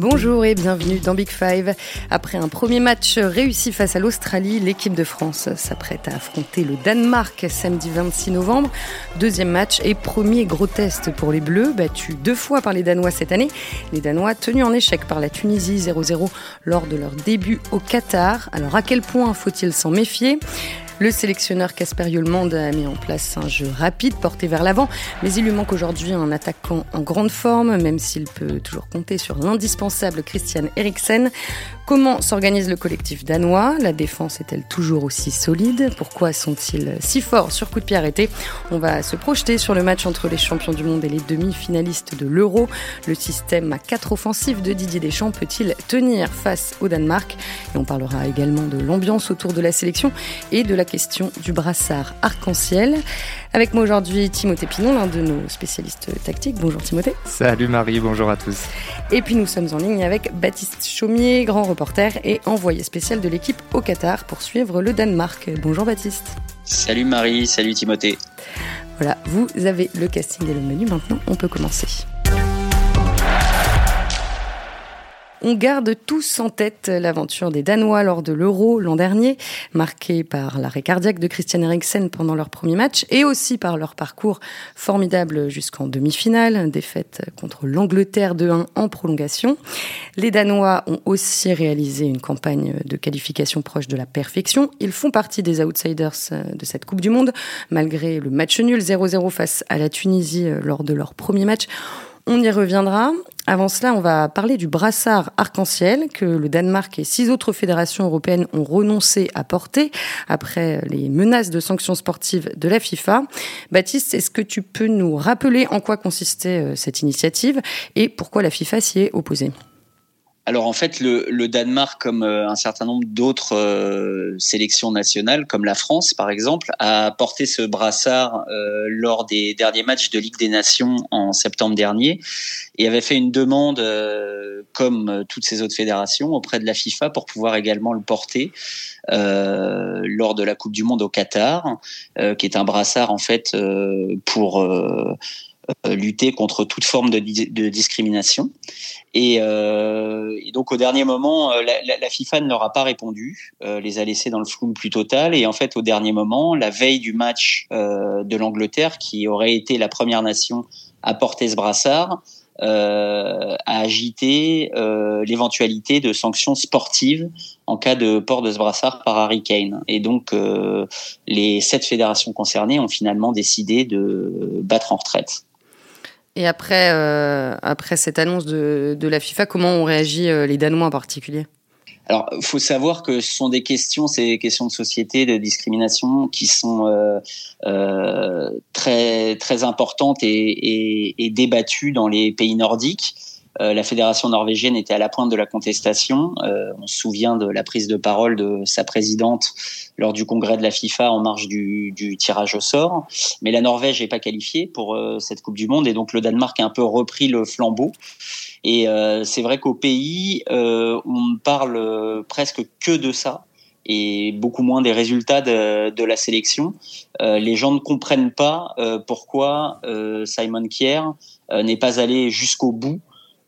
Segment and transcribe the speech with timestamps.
[0.00, 1.74] Bonjour et bienvenue dans Big Five.
[2.08, 6.76] Après un premier match réussi face à l'Australie, l'équipe de France s'apprête à affronter le
[6.84, 8.70] Danemark samedi 26 novembre.
[9.18, 13.10] Deuxième match et premier gros test pour les Bleus, battus deux fois par les Danois
[13.10, 13.48] cette année.
[13.92, 16.30] Les Danois tenus en échec par la Tunisie 0-0
[16.64, 18.50] lors de leur début au Qatar.
[18.52, 20.38] Alors à quel point faut-il s'en méfier?
[20.98, 24.88] Le sélectionneur Casper Yolmand a mis en place un jeu rapide porté vers l'avant,
[25.22, 29.18] mais il lui manque aujourd'hui un attaquant en grande forme, même s'il peut toujours compter
[29.18, 31.30] sur l'indispensable Christian Eriksen.
[31.88, 33.74] Comment s'organise le collectif danois?
[33.80, 35.90] La défense est-elle toujours aussi solide?
[35.96, 38.28] Pourquoi sont-ils si forts sur coup de pied arrêté?
[38.70, 42.14] On va se projeter sur le match entre les champions du monde et les demi-finalistes
[42.14, 42.68] de l'Euro.
[43.06, 47.38] Le système à quatre offensives de Didier Deschamps peut-il tenir face au Danemark?
[47.74, 50.12] Et on parlera également de l'ambiance autour de la sélection
[50.52, 52.98] et de la question du brassard arc-en-ciel.
[53.52, 56.56] Avec moi aujourd'hui Timothée Pinon, l'un de nos spécialistes tactiques.
[56.60, 57.14] Bonjour Timothée.
[57.24, 58.64] Salut Marie, bonjour à tous.
[59.10, 63.28] Et puis nous sommes en ligne avec Baptiste Chaumier, grand reporter et envoyé spécial de
[63.28, 65.50] l'équipe au Qatar pour suivre le Danemark.
[65.62, 66.36] Bonjour Baptiste.
[66.64, 68.18] Salut Marie, salut Timothée.
[68.98, 70.86] Voilà, vous avez le casting et le menu.
[70.86, 71.86] Maintenant, on peut commencer.
[75.40, 79.38] On garde tous en tête l'aventure des Danois lors de l'Euro l'an dernier,
[79.72, 83.94] marquée par l'arrêt cardiaque de Christian Eriksen pendant leur premier match et aussi par leur
[83.94, 84.40] parcours
[84.74, 89.56] formidable jusqu'en demi-finale, défaite contre l'Angleterre de 1 en prolongation.
[90.16, 94.70] Les Danois ont aussi réalisé une campagne de qualification proche de la perfection.
[94.80, 96.14] Ils font partie des outsiders
[96.52, 97.32] de cette Coupe du Monde,
[97.70, 101.68] malgré le match nul 0-0 face à la Tunisie lors de leur premier match.
[102.30, 103.12] On y reviendra.
[103.46, 108.04] Avant cela, on va parler du brassard arc-en-ciel que le Danemark et six autres fédérations
[108.04, 109.90] européennes ont renoncé à porter
[110.28, 113.22] après les menaces de sanctions sportives de la FIFA.
[113.72, 117.62] Baptiste, est-ce que tu peux nous rappeler en quoi consistait euh, cette initiative
[117.96, 119.50] et pourquoi la FIFA s'y est opposée?
[120.48, 125.66] Alors en fait, le, Danemark, comme euh, un certain nombre d'autres euh, sélections nationales, comme
[125.66, 130.38] la France par exemple, a porté ce brassard euh, lors des derniers matchs de Ligue
[130.38, 132.20] des Nations en septembre dernier
[132.78, 133.84] et avait fait une demande,
[134.72, 138.52] comme toutes ces autres fédérations, auprès de la FIFA pour pouvoir également le porter
[139.08, 141.78] lors de la Coupe du Monde au Qatar,
[142.38, 143.56] qui est un brassard en fait
[144.24, 144.64] pour
[145.84, 148.50] lutter contre toute forme de, de discrimination.
[149.16, 153.80] Euh, et, donc au dernier moment, euh, la, FIFA ne leur a pas répondu, euh,
[153.80, 155.34] les a laissés dans le flou plus total.
[155.34, 159.78] Et en fait, au dernier moment, la veille du match de l'Angleterre, qui aurait été
[159.78, 160.64] la première nation
[161.02, 162.22] à porter ce brassard,
[162.60, 164.70] a agité
[165.24, 167.30] l'éventualité de sanctions sportives
[167.66, 169.82] en cas de port de ce brassard par Harry Kane.
[169.86, 170.34] Et donc,
[171.26, 175.44] les sept fédérations concernées ont finalement décidé de battre en retraite.
[176.38, 180.56] Et après, euh, après cette annonce de, de, la FIFA, comment ont réagi euh, les
[180.56, 181.48] Danois en particulier?
[182.06, 186.46] Alors, faut savoir que ce sont des questions, ces questions de société, de discrimination, qui
[186.46, 186.86] sont
[187.66, 193.16] euh, très très importantes et, débattues dans les pays nordiques.
[193.60, 196.34] Euh, la fédération norvégienne était à la pointe de la contestation.
[196.42, 199.52] Euh, on se souvient de la prise de parole de sa présidente
[199.96, 203.06] lors du congrès de la FIFA en marge du, tirage au sort.
[203.42, 206.20] Mais la Norvège n'est pas qualifiée pour euh, cette Coupe du Monde et donc le
[206.20, 207.92] Danemark a un peu repris le flambeau.
[208.64, 208.86] Et
[209.22, 213.44] c'est vrai qu'au pays, on ne parle presque que de ça
[213.86, 216.74] et beaucoup moins des résultats de, la sélection.
[217.20, 218.74] les gens ne comprennent pas
[219.06, 219.80] pourquoi
[220.24, 221.02] Simon Kier
[221.52, 223.00] n'est pas allé jusqu'au bout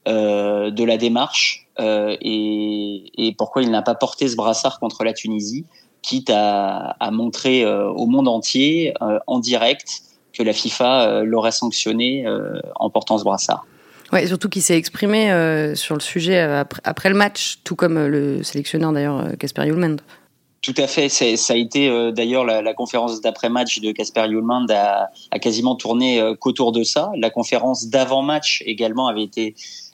[0.09, 5.13] euh, de la démarche euh, et, pourquoi il n'a pas porté ce brassard contre la
[5.13, 5.67] Tunisie,
[6.01, 8.95] quitte à, montrer euh, au monde entier
[9.27, 10.01] en direct
[10.33, 12.25] que la FIFA l'aurait sanctionné
[12.77, 13.67] en portant ce brassard.
[14.11, 15.27] Ouais, surtout qu'il s'est exprimé
[15.75, 16.41] sur le sujet
[16.85, 19.97] après, le match, tout comme le sélectionneur d'ailleurs Casper Hjulmand.
[20.63, 21.09] Tout à fait.
[21.09, 26.73] Ça a été d'ailleurs la, conférence d'après-match de Casper Hjulmand a, a, quasiment tourné qu'autour
[26.73, 27.11] de ça.
[27.17, 29.90] La conférence d'avant-match également avait été euh,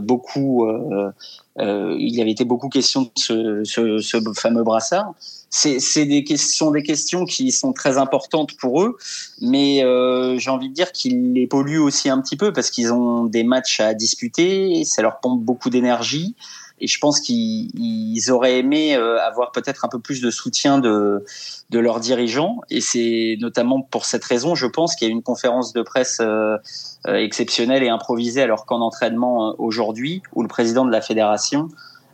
[0.00, 1.10] beaucoup, euh,
[1.58, 5.14] euh, il avait été beaucoup question de ce, ce, ce fameux brassard.
[5.48, 8.98] C'est des questions, des questions qui sont très importantes pour eux,
[9.40, 12.92] mais euh, j'ai envie de dire qu'ils les polluent aussi un petit peu parce qu'ils
[12.92, 16.34] ont des matchs à disputer, ça leur pompe beaucoup d'énergie.
[16.78, 21.24] Et je pense qu'ils auraient aimé euh, avoir peut-être un peu plus de soutien de,
[21.70, 22.60] de leurs dirigeants.
[22.68, 26.18] Et c'est notamment pour cette raison, je pense, qu'il y a une conférence de presse
[26.20, 26.58] euh,
[27.06, 31.68] euh, exceptionnelle et improvisée à leur camp d'entraînement aujourd'hui, où le président de la fédération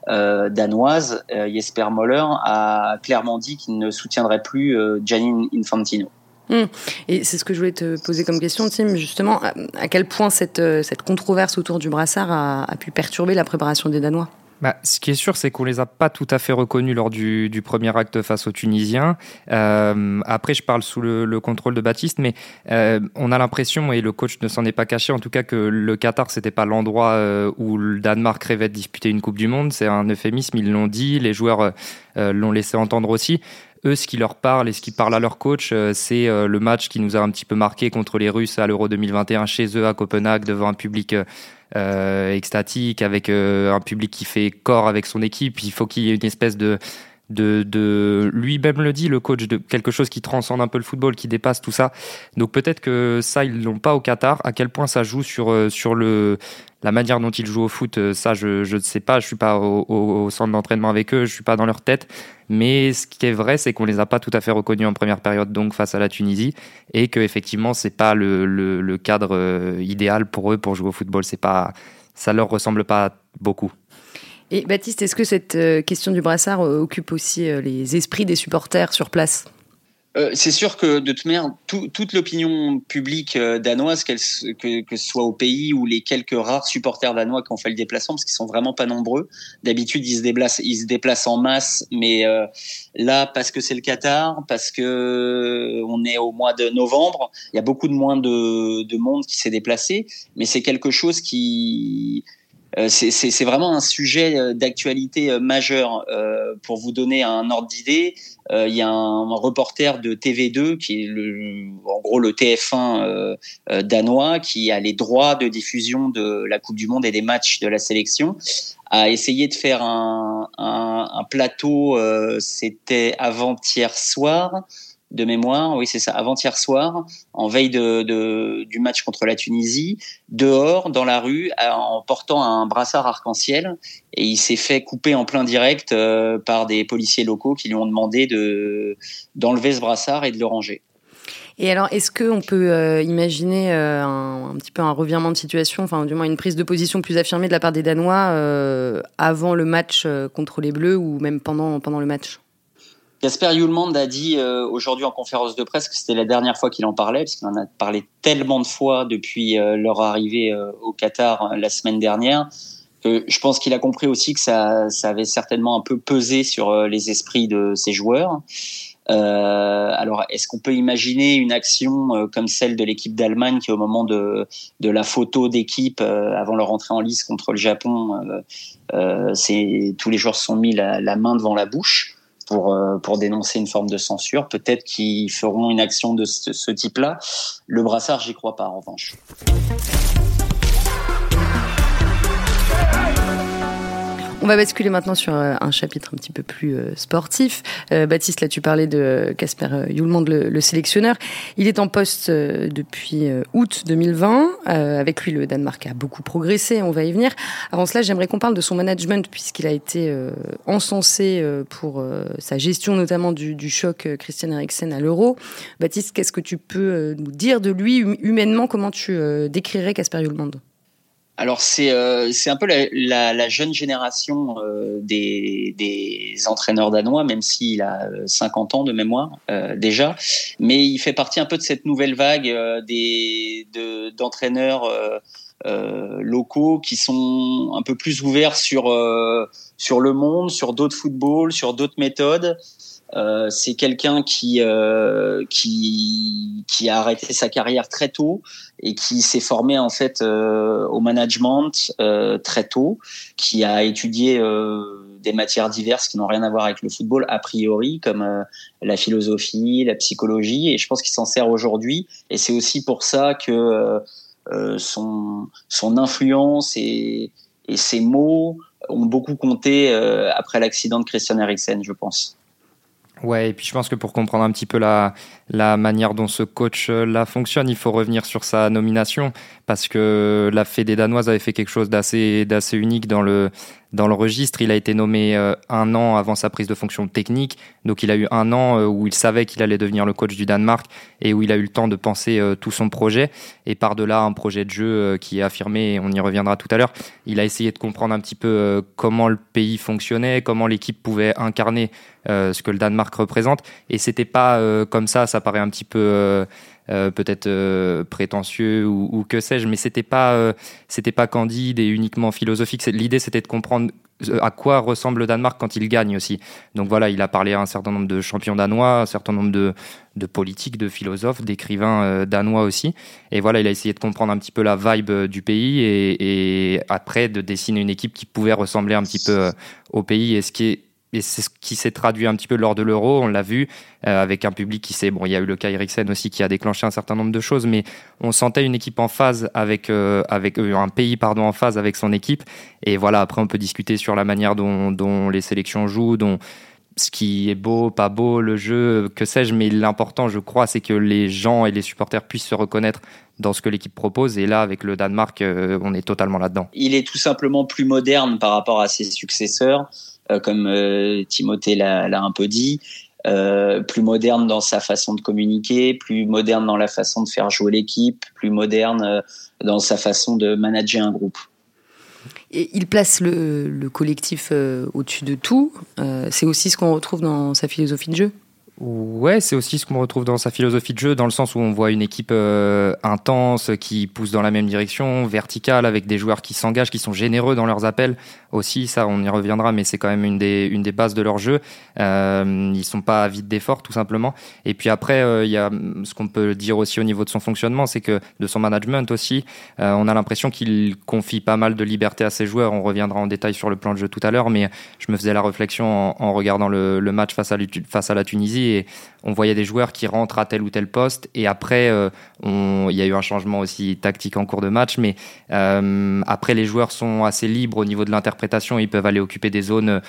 [0.08, 6.10] danoise, Jesper Moller, a clairement dit qu'il ne soutiendrait plus Gianni Infantino.
[6.50, 6.66] Hum.
[7.06, 9.40] Et c'est ce que je voulais te poser comme question, Tim, justement,
[9.78, 14.00] à quel point cette, cette controverse autour du brassard a pu perturber la préparation des
[14.00, 14.28] Danois?
[14.62, 17.10] Bah, ce qui est sûr, c'est qu'on les a pas tout à fait reconnus lors
[17.10, 19.16] du, premier acte face aux Tunisiens.
[19.50, 22.34] Euh, après, je parle sous le, le, contrôle de Baptiste, mais
[22.70, 25.42] euh, on a l'impression, et le coach ne s'en est pas caché, en tout cas
[25.42, 29.36] que le Qatar, c'était pas l'endroit euh, où le Danemark rêvait de disputer une Coupe
[29.36, 29.72] du Monde.
[29.72, 31.72] C'est un euphémisme, ils l'ont dit, les joueurs
[32.16, 33.40] l'ont laissé entendre aussi
[33.84, 36.60] eux, ce qui leur parle et ce qui parle à leur coach, euh, c'est le
[36.60, 39.76] match qui nous a un petit peu marqué contre les Russes à l'Euro 2021 chez
[39.76, 41.14] eux à Copenhague devant un public
[41.74, 45.62] euh, extatique, avec euh, un public qui fait corps avec son équipe.
[45.62, 46.78] Il faut qu'il y ait une espèce de
[47.32, 51.14] de, lui-même le dit, le coach, de quelque chose qui transcende un peu le football,
[51.14, 51.92] qui dépasse tout ça.
[52.36, 54.40] Donc peut-être que ça, ils l'ont pas au Qatar.
[54.44, 56.38] À quel point ça joue sur, euh, sur le,
[56.82, 59.20] la manière dont ils jouent au foot, euh, ça, je, je ne sais pas.
[59.20, 62.08] Je suis pas au, au, centre d'entraînement avec eux, je suis pas dans leur tête.
[62.48, 64.92] Mais ce qui est vrai, c'est qu'on les a pas tout à fait reconnus en
[64.92, 66.54] première période, donc face à la Tunisie,
[66.92, 70.88] et que effectivement, c'est pas le, le, le, cadre euh, idéal pour eux pour jouer
[70.88, 71.24] au football.
[71.24, 71.72] C'est pas,
[72.14, 73.72] ça leur ressemble pas beaucoup.
[74.54, 78.92] Et Baptiste, est-ce que cette euh, question du brassard occupe aussi les esprits des supporters
[78.92, 79.46] sur place?
[80.16, 85.06] Euh, c'est sûr que de toute manière, toute l'opinion publique euh, danoise, que, que, ce
[85.06, 88.24] soit au pays ou les quelques rares supporters danois qui ont fait le déplacement, parce
[88.24, 89.28] qu'ils sont vraiment pas nombreux.
[89.62, 92.46] D'habitude, ils se déplacent, ils se déplacent en masse, mais euh,
[92.94, 97.56] là, parce que c'est le Qatar, parce que on est au mois de novembre, il
[97.56, 100.06] y a beaucoup de moins de monde qui s'est déplacé,
[100.36, 102.24] mais c'est quelque chose qui
[102.88, 106.06] c'est vraiment un sujet d'actualité majeur.
[106.62, 108.14] pour vous donner un ordre d'idée,
[108.50, 113.02] euh, il y a un reporter de TV2 qui est le, en gros le TF1
[113.02, 113.36] euh,
[113.70, 117.22] euh, danois qui a les droits de diffusion de la Coupe du Monde et des
[117.22, 118.36] matchs de la sélection
[118.90, 121.98] a essayé de faire un, un, un plateau,
[122.40, 124.66] c'était avant-hier soir,
[125.12, 127.04] de mémoire, oui c'est ça, avant-hier soir,
[127.34, 129.98] en veille du match contre la Tunisie,
[130.28, 133.76] dehors, dans la rue, en portant un brassard arc-en-ciel,
[134.14, 137.74] et il s'est fait couper en plein direct euh, par des policiers locaux qui lui
[137.74, 138.96] ont demandé de
[139.34, 140.82] d'enlever ce brassard et de le ranger.
[141.58, 145.84] Et alors, est-ce qu'on peut euh, imaginer euh, un, petit peu un revirement de situation,
[145.84, 149.54] enfin du moins une prise de position plus affirmée de la part des Danois avant
[149.54, 152.41] le match contre les Bleus ou même pendant le match?
[153.22, 156.70] Casper Yulmand a dit euh, aujourd'hui en conférence de presse que c'était la dernière fois
[156.70, 160.52] qu'il en parlait, parce qu'il en a parlé tellement de fois depuis euh, leur arrivée
[160.52, 162.48] euh, au Qatar la semaine dernière,
[163.00, 166.42] que je pense qu'il a compris aussi que ça, ça avait certainement un peu pesé
[166.42, 168.40] sur les esprits de ses joueurs.
[169.06, 174.02] alors, est-ce qu'on peut imaginer une action comme celle de l'équipe d'Allemagne qui, au moment
[174.04, 174.48] de,
[174.80, 178.20] de la photo d'équipe avant leur entrée en lice contre le Japon,
[178.88, 182.16] tous les joueurs se sont mis la, la main devant la bouche?
[182.52, 184.48] Pour, euh, pour dénoncer une forme de censure.
[184.48, 187.18] Peut-être qu'ils feront une action de ce type-là.
[187.66, 189.14] Le brassard, j'y crois pas en revanche.
[194.44, 197.62] On va basculer maintenant sur euh, un chapitre un petit peu plus euh, sportif.
[197.92, 201.14] Euh, Baptiste, là, tu parlais de Casper Yulmand, le, le, sélectionneur.
[201.56, 204.50] Il est en poste depuis août 2020.
[204.66, 206.82] avec lui, le Danemark a beaucoup progressé.
[206.82, 207.30] On va y venir.
[207.70, 210.12] Avant cela, j'aimerais qu'on parle de son management puisqu'il a été
[210.66, 212.04] encensé pour
[212.38, 215.36] sa gestion, notamment du, du choc Christian Eriksen à l'Euro.
[215.78, 218.66] Baptiste, qu'est-ce que tu peux nous dire de lui humainement?
[218.66, 219.18] Comment tu
[219.50, 220.50] décrirais Casper Yulmand
[221.38, 226.90] alors c'est euh, c'est un peu la, la, la jeune génération euh, des, des entraîneurs
[226.90, 230.14] danois, même s'il a 50 euh, ans de mémoire euh, déjà,
[230.58, 233.66] mais il fait partie un peu de cette nouvelle vague euh, des
[234.16, 234.82] d'entraîneurs
[235.64, 238.84] locaux qui sont un peu plus ouverts sur
[239.78, 242.58] sur le monde, sur d'autres footballs, sur d'autres méthodes.
[243.14, 248.40] Euh, c'est quelqu'un qui, euh, qui qui a arrêté sa carrière très tôt
[248.80, 252.98] et qui s'est formé en fait euh, au management euh, très tôt,
[253.36, 254.40] qui a étudié
[255.22, 258.44] des matières diverses qui n'ont rien à voir avec le football a priori, comme
[258.80, 262.06] la philosophie, la psychologie, et je pense qu'il s'en sert aujourd'hui.
[262.30, 264.00] Et c'est aussi pour ça que
[264.78, 267.30] son son influence et
[267.68, 272.36] et ses mots ont beaucoup compté après l'accident de Christian Eriksen, je pense.
[273.22, 275.14] Ouais, et puis je pense que pour comprendre un petit peu la,
[275.48, 279.32] la manière dont ce coach-là fonctionne, il faut revenir sur sa nomination,
[279.66, 283.50] parce que la Fédé danoise avait fait quelque chose d'assez, d'assez unique dans le,
[283.92, 284.62] dans le registre.
[284.62, 285.36] Il a été nommé
[285.68, 289.06] un an avant sa prise de fonction technique, donc il a eu un an où
[289.06, 290.86] il savait qu'il allait devenir le coach du Danemark
[291.20, 293.30] et où il a eu le temps de penser tout son projet.
[293.66, 296.92] Et par-delà un projet de jeu qui est affirmé, on y reviendra tout à l'heure,
[297.26, 301.34] il a essayé de comprendre un petit peu comment le pays fonctionnait, comment l'équipe pouvait
[301.38, 301.90] incarner
[302.28, 303.62] ce que le Danemark représente.
[303.90, 306.44] Et c'était pas comme ça, ça paraît un petit peu euh,
[306.88, 310.52] peut-être euh, prétentieux ou, que sais-je, mais c'était pas euh,
[310.88, 312.84] c'était pas candide et uniquement philosophique.
[312.86, 313.92] L'idée c'était de comprendre
[314.40, 316.38] à quoi ressemble le Danemark quand il gagne aussi.
[316.76, 319.50] Donc voilà, il a parlé à un certain nombre de champions danois, un certain nombre
[319.50, 319.74] de,
[320.14, 322.94] de politiques, de philosophes, d'écrivains danois aussi.
[323.32, 326.74] Et voilà, il a essayé de comprendre un petit peu la vibe du pays et,
[326.74, 329.50] et après de dessiner une équipe qui pouvait ressembler un petit peu
[329.92, 330.36] au pays.
[330.36, 332.82] Et ce qui est et c'est ce qui s'est traduit un petit peu lors de
[332.82, 333.68] l'euro, on l'a vu,
[334.06, 335.10] euh, avec un public qui s'est...
[335.10, 337.32] Bon, il y a eu le cas Eriksen aussi qui a déclenché un certain nombre
[337.32, 337.84] de choses, mais
[338.20, 341.76] on sentait une équipe en phase avec, euh, avec euh, un pays pardon, en phase
[341.76, 342.44] avec son équipe.
[342.84, 346.38] Et voilà, après on peut discuter sur la manière dont, dont les sélections jouent, dont
[346.96, 350.80] ce qui est beau, pas beau, le jeu, que sais-je, mais l'important, je crois, c'est
[350.80, 353.00] que les gens et les supporters puissent se reconnaître
[353.38, 354.36] dans ce que l'équipe propose.
[354.36, 356.68] Et là, avec le Danemark, on est totalement là-dedans.
[356.74, 359.88] Il est tout simplement plus moderne par rapport à ses successeurs.
[360.30, 362.80] Euh, comme euh, Timothée l'a un peu dit.
[363.24, 367.50] Euh, plus moderne dans sa façon de communiquer, plus moderne dans la façon de faire
[367.50, 369.22] jouer l'équipe, plus moderne
[369.62, 371.38] dans sa façon de manager un groupe.
[372.50, 374.52] Et il place le, collectif
[374.92, 375.72] au-dessus de tout.
[376.30, 378.32] c'est aussi ce qu'on retrouve dans sa philosophie de jeu
[378.80, 381.58] Ouais, c'est aussi ce qu'on retrouve dans sa philosophie de jeu, dans le sens où
[381.58, 386.16] on voit une équipe euh, intense, qui pousse dans la même direction, verticale, avec des
[386.16, 388.16] joueurs qui s'engagent, qui sont généreux dans leurs appels.
[388.50, 391.60] Aussi, ça, on y reviendra, mais c'est quand même une des, bases de leur jeu.
[392.00, 394.34] Euh, ils sont pas vides d'efforts, tout simplement.
[394.64, 395.70] Et puis après, euh, il y a
[396.04, 399.10] ce qu'on peut dire aussi au niveau de son fonctionnement, c'est que de son management
[399.10, 399.44] aussi,
[399.80, 402.72] euh, on a l'impression qu'il confie pas mal de liberté à ses joueurs.
[402.72, 405.16] On reviendra en détail sur le plan de jeu tout à l'heure, mais je me
[405.16, 407.52] faisais la réflexion en, regardant le, match face
[408.10, 408.86] à la Tunisie et
[409.22, 411.28] on voyait des joueurs qui rentrent à tel ou tel poste.
[411.34, 412.10] Et après euh,
[412.44, 415.16] il y a eu un changement aussi tactique en cours de match mais
[415.50, 418.78] euh, après les joueurs sont assez libres au niveau de l'interprétation.
[418.78, 420.00] Ils peuvent aller occuper des zones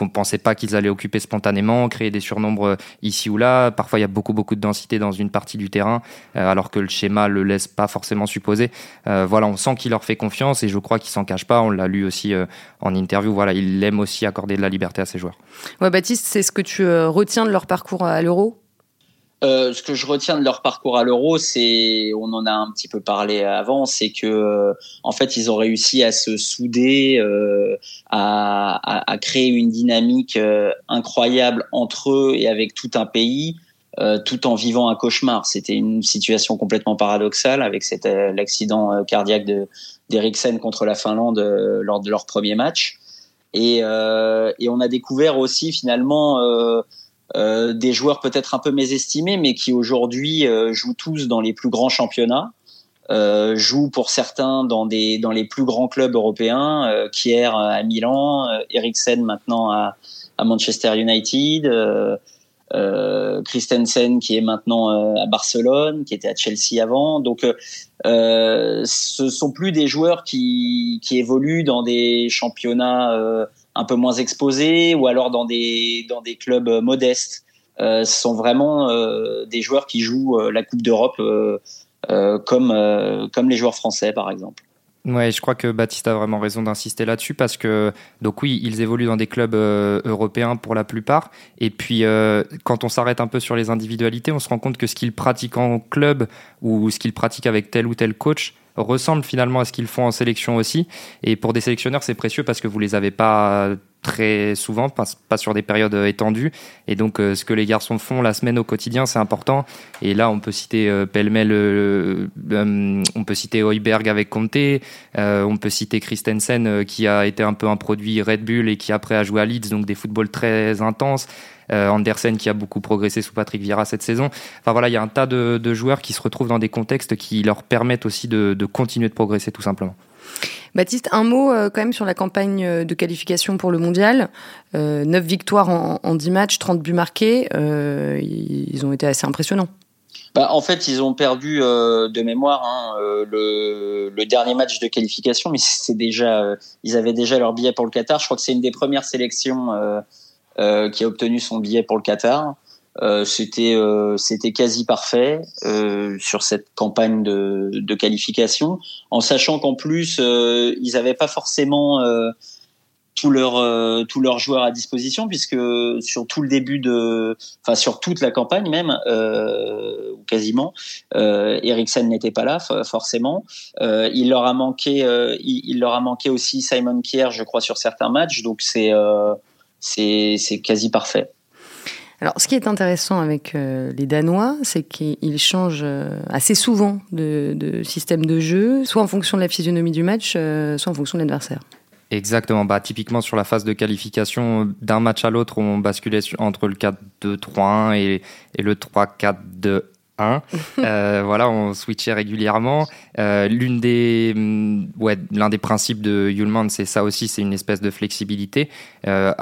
[0.00, 3.70] qu'on ne pensait pas qu'ils allaient occuper spontanément, créer des surnombres ici ou là.
[3.70, 6.00] Parfois, il y a beaucoup, beaucoup de densité dans une partie du terrain,
[6.36, 8.70] euh, alors que le schéma le laisse pas forcément supposer.
[9.04, 11.60] voilà, on sent qu'il leur fait confiance et je crois qu'il s'en cache pas.
[11.60, 12.32] On l'a lu aussi
[12.80, 13.34] en interview.
[13.34, 15.36] Voilà, il aime aussi accorder de la liberté à ses joueurs.
[15.80, 18.59] Ouais, Baptiste, c'est ce que tu retiens de leur parcours à l'Euro?
[19.42, 22.70] Euh, ce que je retiens de leur parcours à l'Euro, c'est, on en a un
[22.72, 27.16] petit peu parlé avant, c'est que euh, en fait ils ont réussi à se souder,
[27.18, 27.76] euh,
[28.10, 33.56] à, à, à, créer une dynamique euh, incroyable entre eux et avec tout un pays,
[34.24, 35.44] tout en vivant un cauchemar.
[35.44, 39.68] C'était une situation complètement paradoxale avec cet l'accident cardiaque de
[40.08, 41.38] d'Eriksen contre la Finlande
[41.82, 42.98] lors de leur premier match.
[43.52, 46.38] Et, et on a découvert aussi finalement
[47.36, 51.52] euh, des joueurs peut-être un peu mésestimés, mais qui aujourd'hui euh, jouent tous dans les
[51.52, 52.52] plus grands championnats,
[53.10, 57.82] euh, jouent pour certains dans des dans les plus grands clubs européens, euh, Kier à
[57.82, 59.96] Milan, Eriksen maintenant à,
[60.38, 61.66] à Manchester United.
[62.72, 67.18] Euh, Christensen qui est maintenant à Barcelone, qui était à Chelsea avant.
[67.18, 67.44] Donc,
[68.06, 74.14] euh, ce sont plus des joueurs qui, qui évoluent dans des championnats un peu moins
[74.14, 77.44] exposés ou alors dans des, dans des clubs euh, modestes.
[77.80, 81.16] Euh, ce sont vraiment euh, des joueurs qui jouent la Coupe d'Europe
[82.46, 84.62] comme, comme les joueurs français, par exemple.
[85.06, 88.82] Ouais, je crois que Baptiste a vraiment raison d'insister là-dessus parce que donc oui, ils
[88.82, 91.30] évoluent dans des clubs européens pour la plupart.
[91.58, 92.02] Et puis
[92.64, 95.14] quand on s'arrête un peu sur les individualités, on se rend compte que ce qu'ils
[95.14, 96.26] pratiquent en club
[96.60, 100.06] ou ce qu'ils pratiquent avec tel ou tel coach, ressemble finalement à ce qu'ils font
[100.06, 100.86] en sélection aussi.
[101.22, 103.70] Et pour des sélectionneurs, c'est précieux parce que vous les avez pas
[104.02, 106.52] très souvent, pas, sur des périodes étendues.
[106.88, 109.64] Et donc, euh, ce que les garçons font la semaine au quotidien, c'est important.
[110.02, 112.26] Et là, on peut citer euh, pêle-mêle, euh,
[113.14, 114.56] on peut citer Hoiberg avec Conte,
[115.16, 118.92] on peut citer Christensen qui a été un peu un produit Red Bull et qui
[118.92, 121.26] après a joué à Leeds, donc des footballs très intenses.
[121.72, 124.30] Euh, Andersen qui a beaucoup progressé sous Patrick Vieira cette saison.
[124.60, 127.16] Enfin voilà, il y a un tas de, joueurs qui se retrouvent dans des contextes
[127.16, 129.94] qui leur permettent aussi de, continuer de progresser tout simplement.
[130.74, 134.28] Baptiste, un mot euh, quand même sur la campagne euh, de qualification pour le mondial.
[134.74, 137.48] Euh, 9 victoires en, en 10 matchs, 30 buts marqués.
[137.54, 139.68] ils ont été assez impressionnants.
[140.34, 142.94] Bah, en fait, ils ont perdu de mémoire hein,
[143.30, 147.90] le, dernier match de qualification, mais c'est déjà, ils avaient déjà leur billet pour le
[147.90, 148.20] Qatar.
[148.20, 149.70] Je crois que c'est une des premières sélections
[150.58, 152.54] euh, qui a obtenu son billet pour le Qatar.
[153.02, 158.78] Euh, c'était euh, c'était quasi parfait euh, sur cette campagne de, de, qualification,
[159.10, 162.00] en sachant qu'en plus ils n'avaient pas forcément
[163.20, 165.56] tous leurs euh, tous leurs joueurs à disposition puisque
[166.00, 170.72] sur tout le début de enfin sur toute la campagne même euh, quasiment
[171.14, 173.44] euh, Eriksen n'était pas là forcément.
[173.80, 177.42] Euh, il leur a manqué euh, il, il, leur a manqué aussi Simon Kier je
[177.42, 178.42] crois sur certains matchs.
[178.42, 178.90] Donc c'est
[179.80, 181.30] c'est quasi parfait
[182.20, 185.86] alors, ce qui est intéressant avec les Danois, c'est qu'ils changent
[186.28, 190.90] assez souvent de, système de jeu, soit en fonction de la physionomie du match, soit
[190.90, 191.60] en fonction de l'adversaire.
[192.10, 192.64] Exactement.
[192.64, 196.74] Bah, typiquement, sur la phase de qualification, d'un match à l'autre, on basculait entre le
[196.74, 198.22] 4-2-3-1 et,
[198.58, 198.74] et le
[200.20, 200.40] 3-4-2
[200.78, 202.86] euh, voilà, on switchait régulièrement.
[203.18, 207.52] Euh, l'une des, mm, ouais, l'un des principes de Yulman, c'est ça aussi, c'est une
[207.52, 208.68] espèce de flexibilité,
[209.06, 209.32] euh,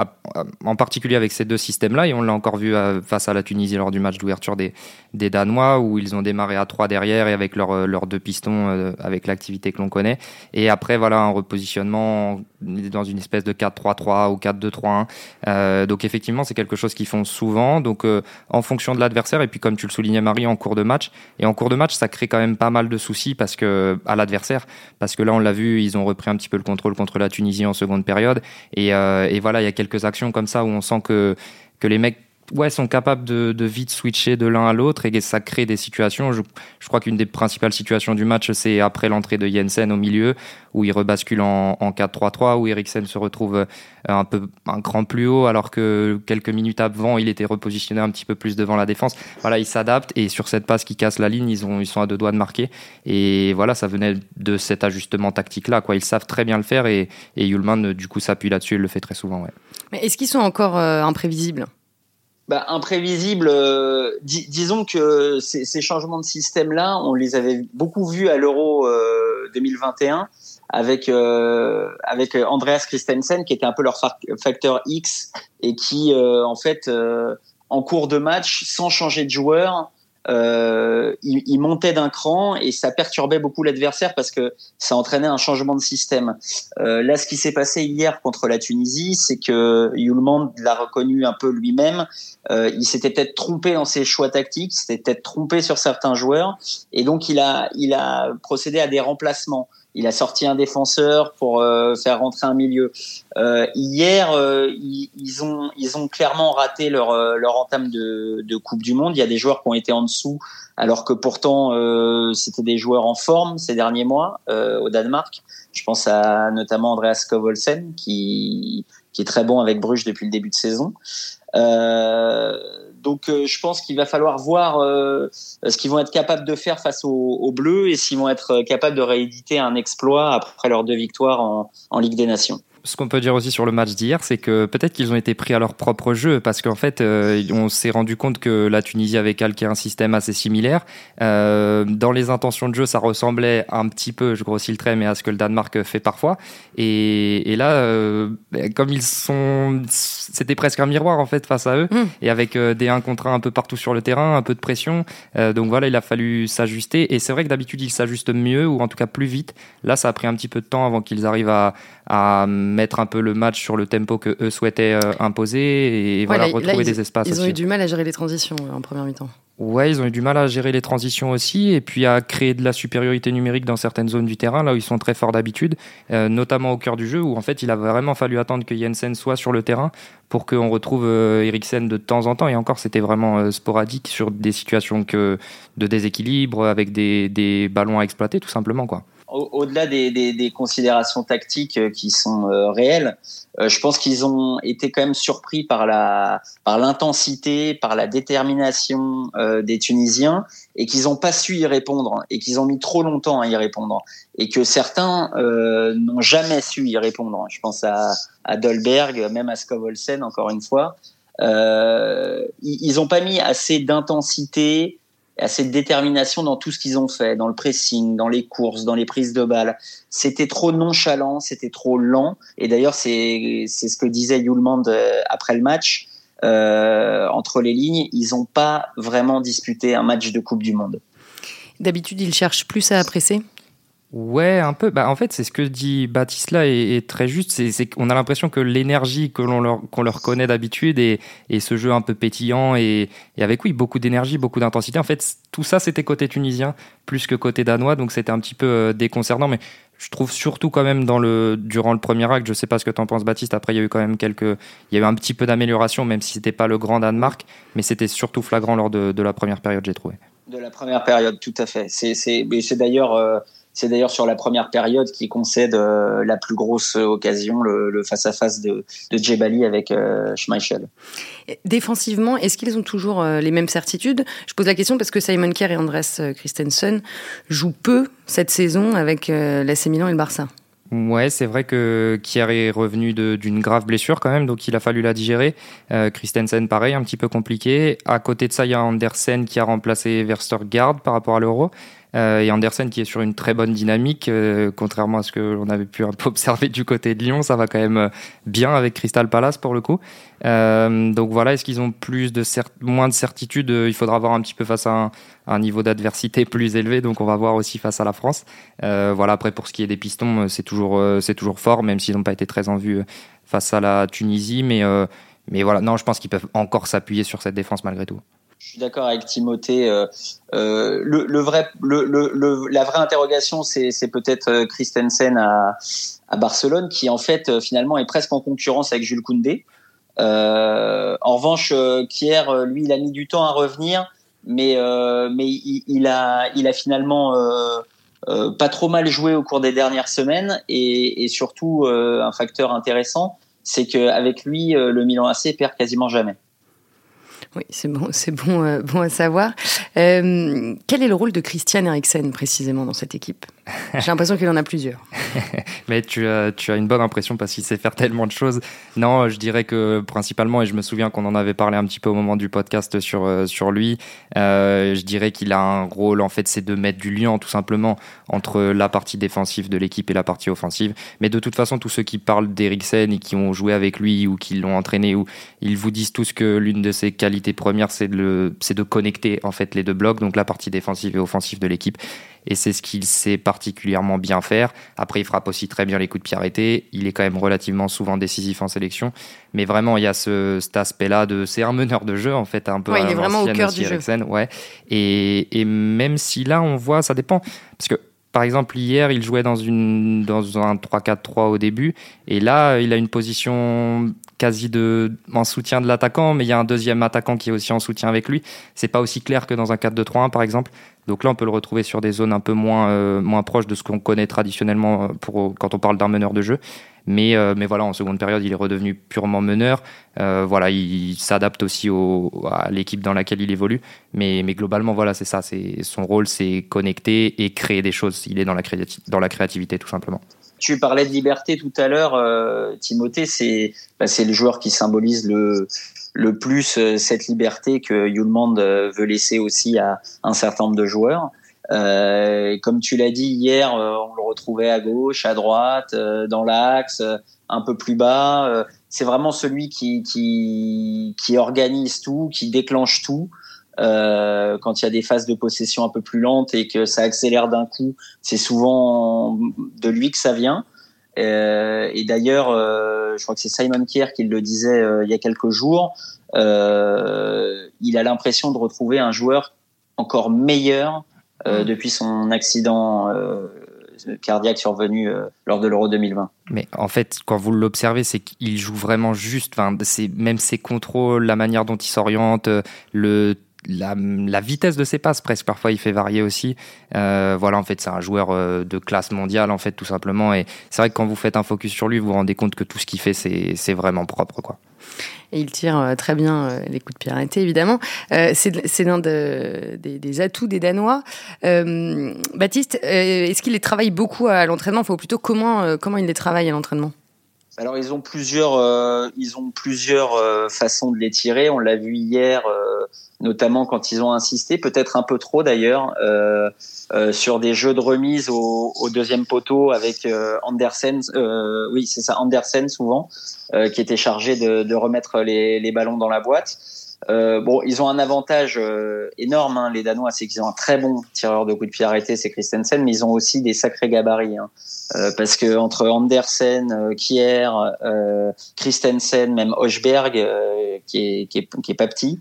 [0.64, 2.06] en particulier avec ces deux systèmes-là.
[2.06, 4.72] Et on l'a encore vu face à la Tunisie lors du match d'ouverture des,
[5.14, 8.94] des Danois, où ils ont démarré à 3 derrière et avec leurs leur deux pistons,
[8.98, 10.18] avec l'activité que l'on connaît.
[10.52, 15.86] Et après, voilà, un repositionnement dans une espèce de 4-3-3 ou 4-2-3-1.
[15.86, 17.80] donc effectivement, c'est quelque chose qu'ils font souvent.
[17.80, 18.04] Donc
[18.50, 21.10] en fonction de l'adversaire, et puis comme tu le soulignais, Marie, en de match.
[21.38, 23.98] Et en cours de match, ça crée quand même pas mal de soucis parce que
[24.06, 24.66] à l'adversaire,
[24.98, 27.18] parce que là, on l'a vu, ils ont repris un petit peu le contrôle contre
[27.18, 28.42] la Tunisie en seconde période.
[28.74, 31.36] Et, euh, voilà, il y a quelques actions comme ça où on sent que
[31.80, 32.18] que les mecs
[32.54, 35.76] ouais, sont capables de, de vite switcher de l'un à l'autre et ça crée des
[35.76, 36.32] situations.
[36.32, 36.42] Je,
[36.86, 40.34] crois qu'une des principales situations du match, c'est après l'entrée de Jensen au milieu,
[40.74, 43.64] où il rebascule en, en 4-3-3, où Eriksen se retrouve euh,
[44.08, 48.10] un peu un cran plus haut, alors que quelques minutes avant, il était repositionné un
[48.10, 49.14] petit peu plus devant la défense.
[49.40, 52.00] Voilà, il s'adapte et sur cette passe qui casse la ligne, ils, ont, ils sont
[52.00, 52.70] à deux doigts de marquer.
[53.04, 55.82] Et voilà, ça venait de cet ajustement tactique-là.
[55.90, 58.88] Ils savent très bien le faire et, et Yulman, du coup, s'appuie là-dessus et le
[58.88, 59.42] fait très souvent.
[59.42, 59.50] Ouais.
[59.92, 61.66] Mais est-ce qu'ils sont encore euh, imprévisibles?
[62.48, 63.48] Bah, imprévisible.
[63.48, 69.50] Euh, disons que ces, changements de système-là, on les avait beaucoup vus à l'Euro euh,
[69.54, 70.28] 2021
[70.68, 73.98] avec euh, avec Andreas Christensen qui était un peu leur
[74.42, 77.36] facteur X et qui euh, en fait euh,
[77.70, 79.90] en cours de match, sans changer de joueur,
[80.28, 85.36] euh, il, montait d'un cran et ça perturbait beaucoup l'adversaire parce que ça entraînait un
[85.36, 86.36] changement de système.
[86.78, 91.24] Euh, là, ce qui s'est passé hier contre la Tunisie, c'est que Yulman l'a reconnu
[91.24, 92.06] un peu lui-même.
[92.50, 96.58] Euh, il s'était peut-être trompé dans ses choix tactiques, s'était peut-être trompé sur certains joueurs
[96.92, 101.94] et donc il a procédé à des remplacements il a sorti un défenseur pour euh,
[101.94, 102.92] faire rentrer un milieu.
[103.36, 108.82] Euh, hier, euh, ils, ont ils ont clairement raté leur leur entame de, de, Coupe
[108.82, 109.16] du Monde.
[109.16, 110.38] Il y a des joueurs qui ont été en dessous,
[110.76, 111.72] alors que pourtant
[112.34, 115.42] c'était des joueurs en forme ces derniers mois au Danemark.
[115.72, 120.30] Je pense à notamment Andreas Kovolsen qui qui est très bon avec Bruges depuis le
[120.30, 120.94] début de saison.
[121.54, 126.46] Euh, donc euh, je pense qu'il va falloir voir euh, ce qu'ils vont être capables
[126.46, 130.68] de faire face aux, Bleus et s'ils vont être capables de rééditer un exploit après
[130.68, 133.94] leurs deux victoires en Ligue des Nations ce qu'on peut dire aussi sur le match
[133.94, 137.02] d'hier, c'est que peut-être qu'ils ont été pris à leur propre jeu, parce qu'en fait,
[137.02, 140.86] euh, on s'est rendu compte que la Tunisie avait calqué un système assez similaire.
[141.20, 144.96] Euh, dans les intentions de jeu, ça ressemblait un petit peu, je grossis le trait,
[144.96, 146.38] mais à ce que le Danemark fait parfois.
[146.78, 148.30] Et, et là, euh,
[148.74, 151.96] comme ils sont, c'était presque un miroir en fait face à eux, mmh.
[152.22, 154.60] et avec des 1 contre 1 un peu partout sur le terrain, un peu de
[154.60, 155.04] pression.
[155.34, 157.14] Donc voilà, il a fallu s'ajuster.
[157.14, 159.54] Et c'est vrai que d'habitude, ils s'ajustent mieux, ou en tout cas plus vite.
[159.84, 161.74] Là, ça a pris un petit peu de temps avant qu'ils arrivent à,
[162.08, 162.46] à
[162.78, 166.46] mettre un peu le match sur le tempo que eux souhaitaient euh, imposer et voilà,
[166.46, 167.26] retrouver des espaces.
[167.26, 169.28] Ils ont eu du mal à gérer les transitions euh, en première mi-temps.
[169.58, 172.54] Ouais, ils ont eu du mal à gérer les transitions aussi et puis à créer
[172.54, 175.32] de la supériorité numérique dans certaines zones du terrain, là où ils sont très forts
[175.32, 175.74] d'habitude,
[176.12, 178.76] euh, notamment au cœur du jeu où en fait il a vraiment fallu attendre que
[178.76, 179.90] Jensen soit sur le terrain
[180.28, 184.52] pour qu'on retrouve Eriksen de temps en temps et encore c'était vraiment sporadique sur des
[184.52, 185.38] situations que
[185.76, 190.50] de déséquilibre avec des, des ballons à exploiter tout simplement quoi au-delà des, des, des,
[190.50, 193.18] considérations tactiques euh, qui sont euh, réelles,
[193.60, 198.06] euh, je pense qu'ils ont été quand même surpris par la par l'intensité, par la
[198.06, 199.30] détermination
[199.62, 200.44] des Tunisiens
[200.76, 203.56] et qu'ils n'ont pas su y répondre et qu'ils ont mis trop longtemps à y
[203.56, 204.02] répondre
[204.36, 207.46] et que certains n'ont jamais su y répondre.
[207.48, 208.12] Je pense à,
[208.44, 210.96] à Dolberg, même à Skovolsen encore une fois.
[211.40, 214.98] ils n'ont pas mis assez d'intensité,
[215.38, 218.84] assez de détermination dans tout ce qu'ils ont fait, dans le pressing, dans les courses,
[218.84, 219.78] dans les prises de balles.
[220.10, 222.36] C'était trop nonchalant, c'était trop lent.
[222.56, 226.08] Et d'ailleurs, c'est ce que disait Yulmand euh, après le match.
[226.44, 231.00] Euh, entre les lignes, ils n'ont pas vraiment disputé un match de Coupe du Monde.
[231.80, 233.42] D'habitude, ils cherchent plus à presser
[234.10, 234.88] Ouais, un peu.
[234.88, 237.50] Bah, en fait, c'est ce que dit Baptiste là est, très juste.
[237.50, 241.60] C'est qu'on a l'impression que l'énergie que l'on leur, qu'on leur connaît d'habitude et, et,
[241.60, 244.98] ce jeu un peu pétillant et, et avec oui beaucoup d'énergie, beaucoup d'intensité.
[244.98, 248.54] En fait, tout ça c'était côté tunisien plus que côté danois, donc c'était un petit
[248.54, 249.46] peu euh, déconcertant.
[249.46, 249.58] Mais
[249.98, 252.86] je trouve surtout quand même dans le durant le premier acte, je sais pas ce
[252.86, 254.56] que tu en penses Baptiste, après il y a eu quand même quelques
[254.90, 257.44] il y a eu un petit peu d'amélioration même si c'était pas le grand Danemark,
[257.74, 260.14] mais c'était surtout flagrant lors de, de la première période, j'ai trouvé.
[260.46, 261.88] De la première période, tout à fait.
[261.90, 263.38] C'est d'ailleurs euh,
[263.78, 268.60] c'est d'ailleurs sur la première période qui concède euh, la plus grosse occasion, le face-à-face
[268.60, 270.88] de, de Djebali avec euh, Schmeichel.
[271.64, 274.24] Défensivement, est-ce qu'ils ont toujours euh, les mêmes certitudes?
[274.48, 276.00] Je pose la question parce que Simon Kerr et Andres
[276.34, 277.02] Christensen
[277.48, 280.48] jouent peu cette saison avec l'AC Milan et le Barça.
[280.90, 284.80] Ouais, c'est vrai que Kier est revenu d'une grave blessure quand même, donc il a
[284.80, 285.54] fallu la digérer.
[285.90, 287.98] Christensen, pareil, un petit peu compliqué.
[288.06, 291.40] À côté de ça, il y a Andersen qui a remplacé Verstergaard par rapport à
[291.40, 291.70] l'Euro.
[292.14, 295.40] Euh, et Andersen qui est sur une très bonne dynamique, euh, contrairement à ce que
[295.40, 298.08] l'on avait pu un observer du côté de Lyon, ça va quand même euh,
[298.46, 300.00] bien avec Crystal Palace pour le coup.
[300.42, 302.42] donc voilà, est-ce qu'ils ont plus de
[302.80, 305.10] moins de certitude Il faudra voir un petit peu face à
[305.46, 308.44] un, niveau d'adversité plus élevé, donc on va voir aussi face à la France.
[308.80, 312.16] voilà, après pour ce qui est des pistons, c'est toujours c'est toujours fort, même s'ils
[312.16, 313.02] n'ont pas été très en vue
[313.44, 314.82] face à la Tunisie, mais
[315.50, 318.20] mais voilà, non, je pense qu'ils peuvent encore s'appuyer sur cette défense malgré tout.
[318.58, 319.88] Je suis d'accord avec Timothée.
[319.88, 320.06] Euh,
[320.52, 325.78] euh, le, vrai, le, la vraie interrogation, c'est, peut-être euh, Christensen à,
[326.28, 329.64] à, Barcelone, qui en fait finalement est presque en concurrence avec Jules Koundé.
[330.18, 331.72] en revanche,
[332.08, 334.10] Kier, lui, il a mis du temps à revenir,
[334.44, 334.76] mais
[335.30, 337.34] mais il, a il a finalement
[338.26, 343.38] pas trop mal joué au cours des dernières semaines, et, et surtout un facteur intéressant,
[343.62, 346.34] c'est qu'avec lui, le Milan AC perd quasiment jamais.
[347.58, 349.50] Oui, c'est bon, c'est bon, euh, à savoir.
[349.96, 353.46] Euh, quel est le rôle de Christian Eriksen précisément dans cette équipe?
[353.94, 355.04] J'ai l'impression qu'il en a plusieurs.
[355.88, 358.60] Mais tu as une bonne impression parce qu'il sait faire tellement de choses.
[358.96, 361.98] Non, je dirais que principalement, et je me souviens qu'on en avait parlé un petit
[361.98, 363.98] peu au moment du podcast sur, euh, sur lui,
[364.36, 367.98] je dirais qu'il a un rôle, en fait, c'est de mettre du lien tout simplement
[368.28, 370.94] entre la partie défensive de l'équipe et la partie offensive.
[371.20, 374.28] Mais de toute façon, tous ceux qui parlent d'Eriksen et qui ont joué avec lui
[374.28, 375.26] ou qui l'ont entraîné, ou
[375.60, 379.52] ils vous disent tous que l'une de ses qualités première, c'est de, de connecter en
[379.52, 381.98] fait les deux blocs, donc la partie défensive et offensive de l'équipe.
[382.46, 384.72] Et c'est ce qu'il sait particulièrement bien faire.
[384.96, 386.88] Après, il frappe aussi très bien les coups de pied arrêtés.
[386.92, 389.12] Il est quand même relativement souvent décisif en sélection.
[389.52, 391.44] Mais vraiment, il y a ce, cet aspect-là de.
[391.44, 392.92] C'est un meneur de jeu, en fait, un peu.
[392.98, 393.98] il est vraiment au cœur du jeu.
[394.26, 394.48] Ouais.
[394.88, 397.40] Et, et même si là, on voit, ça dépend.
[397.76, 398.00] Parce que
[398.32, 401.94] par exemple, hier, il jouait dans, une, dans un 3-4-3 au début.
[402.26, 406.52] Et là, il a une position quasi de, en soutien de l'attaquant, mais il y
[406.52, 408.42] a un deuxième attaquant qui est aussi en soutien avec lui.
[408.74, 410.70] C'est pas aussi clair que dans un 4-2-3-1 par exemple.
[411.06, 413.66] Donc là, on peut le retrouver sur des zones un peu moins, euh, moins proches
[413.66, 416.58] de ce qu'on connaît traditionnellement euh, pour, quand on parle d'un meneur de jeu.
[417.08, 419.82] Mais, euh, mais voilà, en seconde période, il est redevenu purement meneur.
[420.16, 423.80] voilà, il, s'adapte aussi au, à l'équipe dans laquelle il évolue.
[424.12, 425.42] Mais, mais globalement, voilà, c'est ça.
[425.42, 428.26] C'est son rôle, c'est connecter et créer des choses.
[428.26, 428.62] Il est dans la,
[429.08, 430.20] dans la créativité, tout simplement.
[430.58, 434.70] Tu parlais de liberté tout à l'heure, euh, Timothée, c'est bah, c'est le joueur qui
[434.70, 435.68] symbolise le
[436.14, 440.76] le plus euh, cette liberté que Yulmand euh, veut laisser aussi à un certain nombre
[440.76, 441.30] de joueurs.
[441.70, 447.02] Euh, comme tu l'as dit hier, on le retrouvait à gauche, à droite, dans l'axe,
[447.48, 448.66] un peu plus bas.
[448.88, 453.30] c'est vraiment celui qui, organise tout, qui déclenche tout.
[453.80, 456.84] Euh, quand il y a des phases de possession un peu plus lentes et que
[456.84, 459.38] ça accélère d'un coup, c'est souvent
[459.80, 460.64] de lui que ça vient.
[461.18, 465.10] Euh, et d'ailleurs, euh, je crois que c'est Simon Kier qui le disait euh, il
[465.10, 465.94] y a quelques jours.
[466.34, 469.54] Euh, il a l'impression de retrouver un joueur
[469.96, 471.04] encore meilleur
[471.46, 471.64] mmh.
[471.64, 473.12] depuis son accident
[474.22, 475.10] cardiaque survenu
[475.46, 476.30] lors de l'Euro 2020.
[476.50, 479.54] Mais en fait, quand vous l'observez, c'est qu'il joue vraiment juste.
[479.58, 479.76] Enfin,
[480.14, 482.48] même ses contrôles, la manière dont il s'oriente,
[482.92, 483.34] le
[483.66, 486.56] la, vitesse de ses passes presque parfois il fait varier aussi
[486.94, 490.32] euh, voilà en fait c'est un joueur euh, de classe mondiale en fait tout simplement
[490.32, 492.54] et c'est vrai que quand vous faites un focus sur lui vous vous rendez compte
[492.54, 494.58] que tout ce qu'il fait c'est vraiment propre quoi
[495.32, 497.78] et il tire euh, très bien les coups de pied arrêtés, évidemment.
[498.08, 501.02] c'est l'un des, des, atouts des Danois.
[501.42, 504.80] Baptiste, est-ce qu'il les travaille beaucoup à l'entraînement?
[504.80, 506.92] Enfin, plutôt comment, comment il les travaille à l'entraînement?
[507.58, 510.16] Alors ils ont plusieurs, ils ont plusieurs
[510.50, 511.50] façons de les tirer.
[511.50, 512.42] On l'a vu hier
[513.20, 516.50] notamment quand ils ont insisté, peut-être un peu trop d'ailleurs, euh,
[516.92, 521.86] euh, sur des jeux de remise au, au deuxième poteau avec euh, Andersen, euh, oui
[521.86, 523.08] c'est ça, Andersen souvent,
[523.54, 526.58] euh, qui était chargé de, de remettre les, les, ballons dans la boîte.
[527.10, 528.60] Euh, bon, ils ont un avantage
[529.18, 531.84] énorme, hein, les Danois, c'est qu'ils ont un très bon tireur de coups de pied
[531.84, 534.50] arrêté, c'est Christensen, mais ils ont aussi des sacrés gabarits, hein,
[535.16, 537.50] parce que entre Andersen, Kier,
[538.56, 540.12] Christensen, même Hochberg,
[540.86, 542.18] qui est, qui, est, qui est pas petit,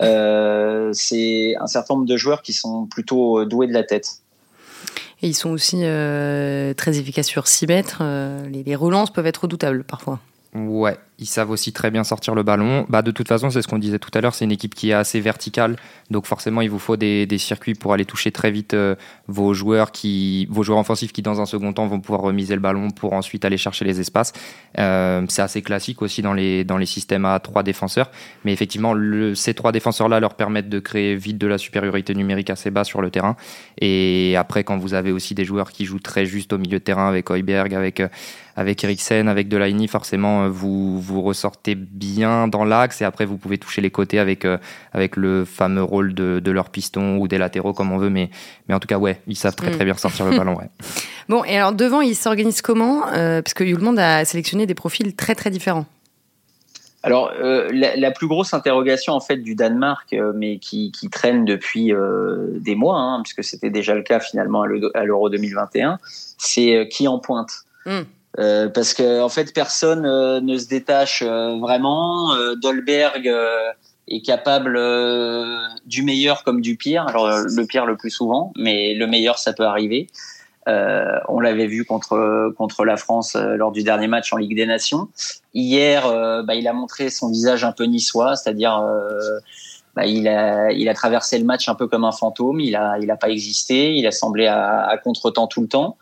[0.00, 4.20] c'est un certain nombre de joueurs qui sont plutôt doués de la tête.
[5.22, 8.02] Et ils sont aussi très efficaces sur 6 mètres.
[8.48, 10.20] les relances peuvent être redoutables parfois.
[10.54, 12.86] Ouais, ils savent aussi très bien sortir le ballon.
[12.88, 14.90] Bah, de toute façon, c'est ce qu'on disait tout à l'heure, c'est une équipe qui
[14.90, 15.76] est assez verticale.
[16.10, 18.94] Donc forcément, il vous faut des, circuits pour aller toucher très vite euh,
[19.26, 22.60] vos joueurs qui, vos joueurs offensifs qui, dans un second temps, vont pouvoir remiser le
[22.60, 24.32] ballon pour ensuite aller chercher les espaces.
[24.78, 28.10] Euh, c'est assez classique aussi dans les, dans les systèmes à trois défenseurs.
[28.44, 28.94] Mais effectivement,
[29.34, 33.02] ces trois défenseurs-là leur permettent de créer vite de la supériorité numérique assez bas sur
[33.02, 33.36] le terrain.
[33.80, 36.84] Et après, quand vous avez aussi des joueurs qui jouent très juste au milieu de
[36.84, 38.08] terrain avec Heuberg, avec, euh,
[38.56, 43.58] avec Eriksen, avec Delaney, forcément, vous, vous ressortez bien dans l'axe et après vous pouvez
[43.58, 44.58] toucher les côtés avec, euh,
[44.92, 48.10] avec le fameux rôle de, de, leur piston ou des latéraux comme on veut.
[48.10, 48.30] Mais,
[48.68, 49.86] mais en tout cas, ouais, ils savent très très mm.
[49.86, 50.56] bien sortir le ballon.
[50.56, 50.68] Ouais.
[51.28, 55.14] Bon, et alors devant, ils s'organisent comment euh, Parce que Yulmand a sélectionné des profils
[55.14, 55.84] très très différents.
[57.02, 61.92] Alors, euh, la, plus grosse interrogation en fait du Danemark, mais qui, qui, traîne depuis
[62.60, 64.62] des mois, hein, puisque c'était déjà le cas finalement
[64.94, 65.98] à l'Euro 2021,
[66.38, 67.52] c'est qui en pointe.
[67.84, 68.04] Mm.
[68.38, 72.34] Euh, parce que en fait personne euh, ne se détache euh, vraiment.
[72.62, 73.30] Dolberg
[74.08, 74.78] est capable
[75.86, 77.06] du meilleur comme du pire.
[77.08, 80.08] Alors le pire le plus souvent, mais le meilleur ça peut arriver.
[80.66, 85.08] on l'avait vu contre contre la France lors du dernier match en Ligue des Nations.
[85.52, 86.02] Hier,
[86.44, 88.82] bah, il a montré son visage un peu niçois, c'est-à-dire
[89.94, 92.60] bah, il a il a traversé le match un peu comme un fantôme.
[92.60, 93.94] Il a il a pas existé.
[93.94, 95.98] Il a semblé à, à contretemps tout le temps.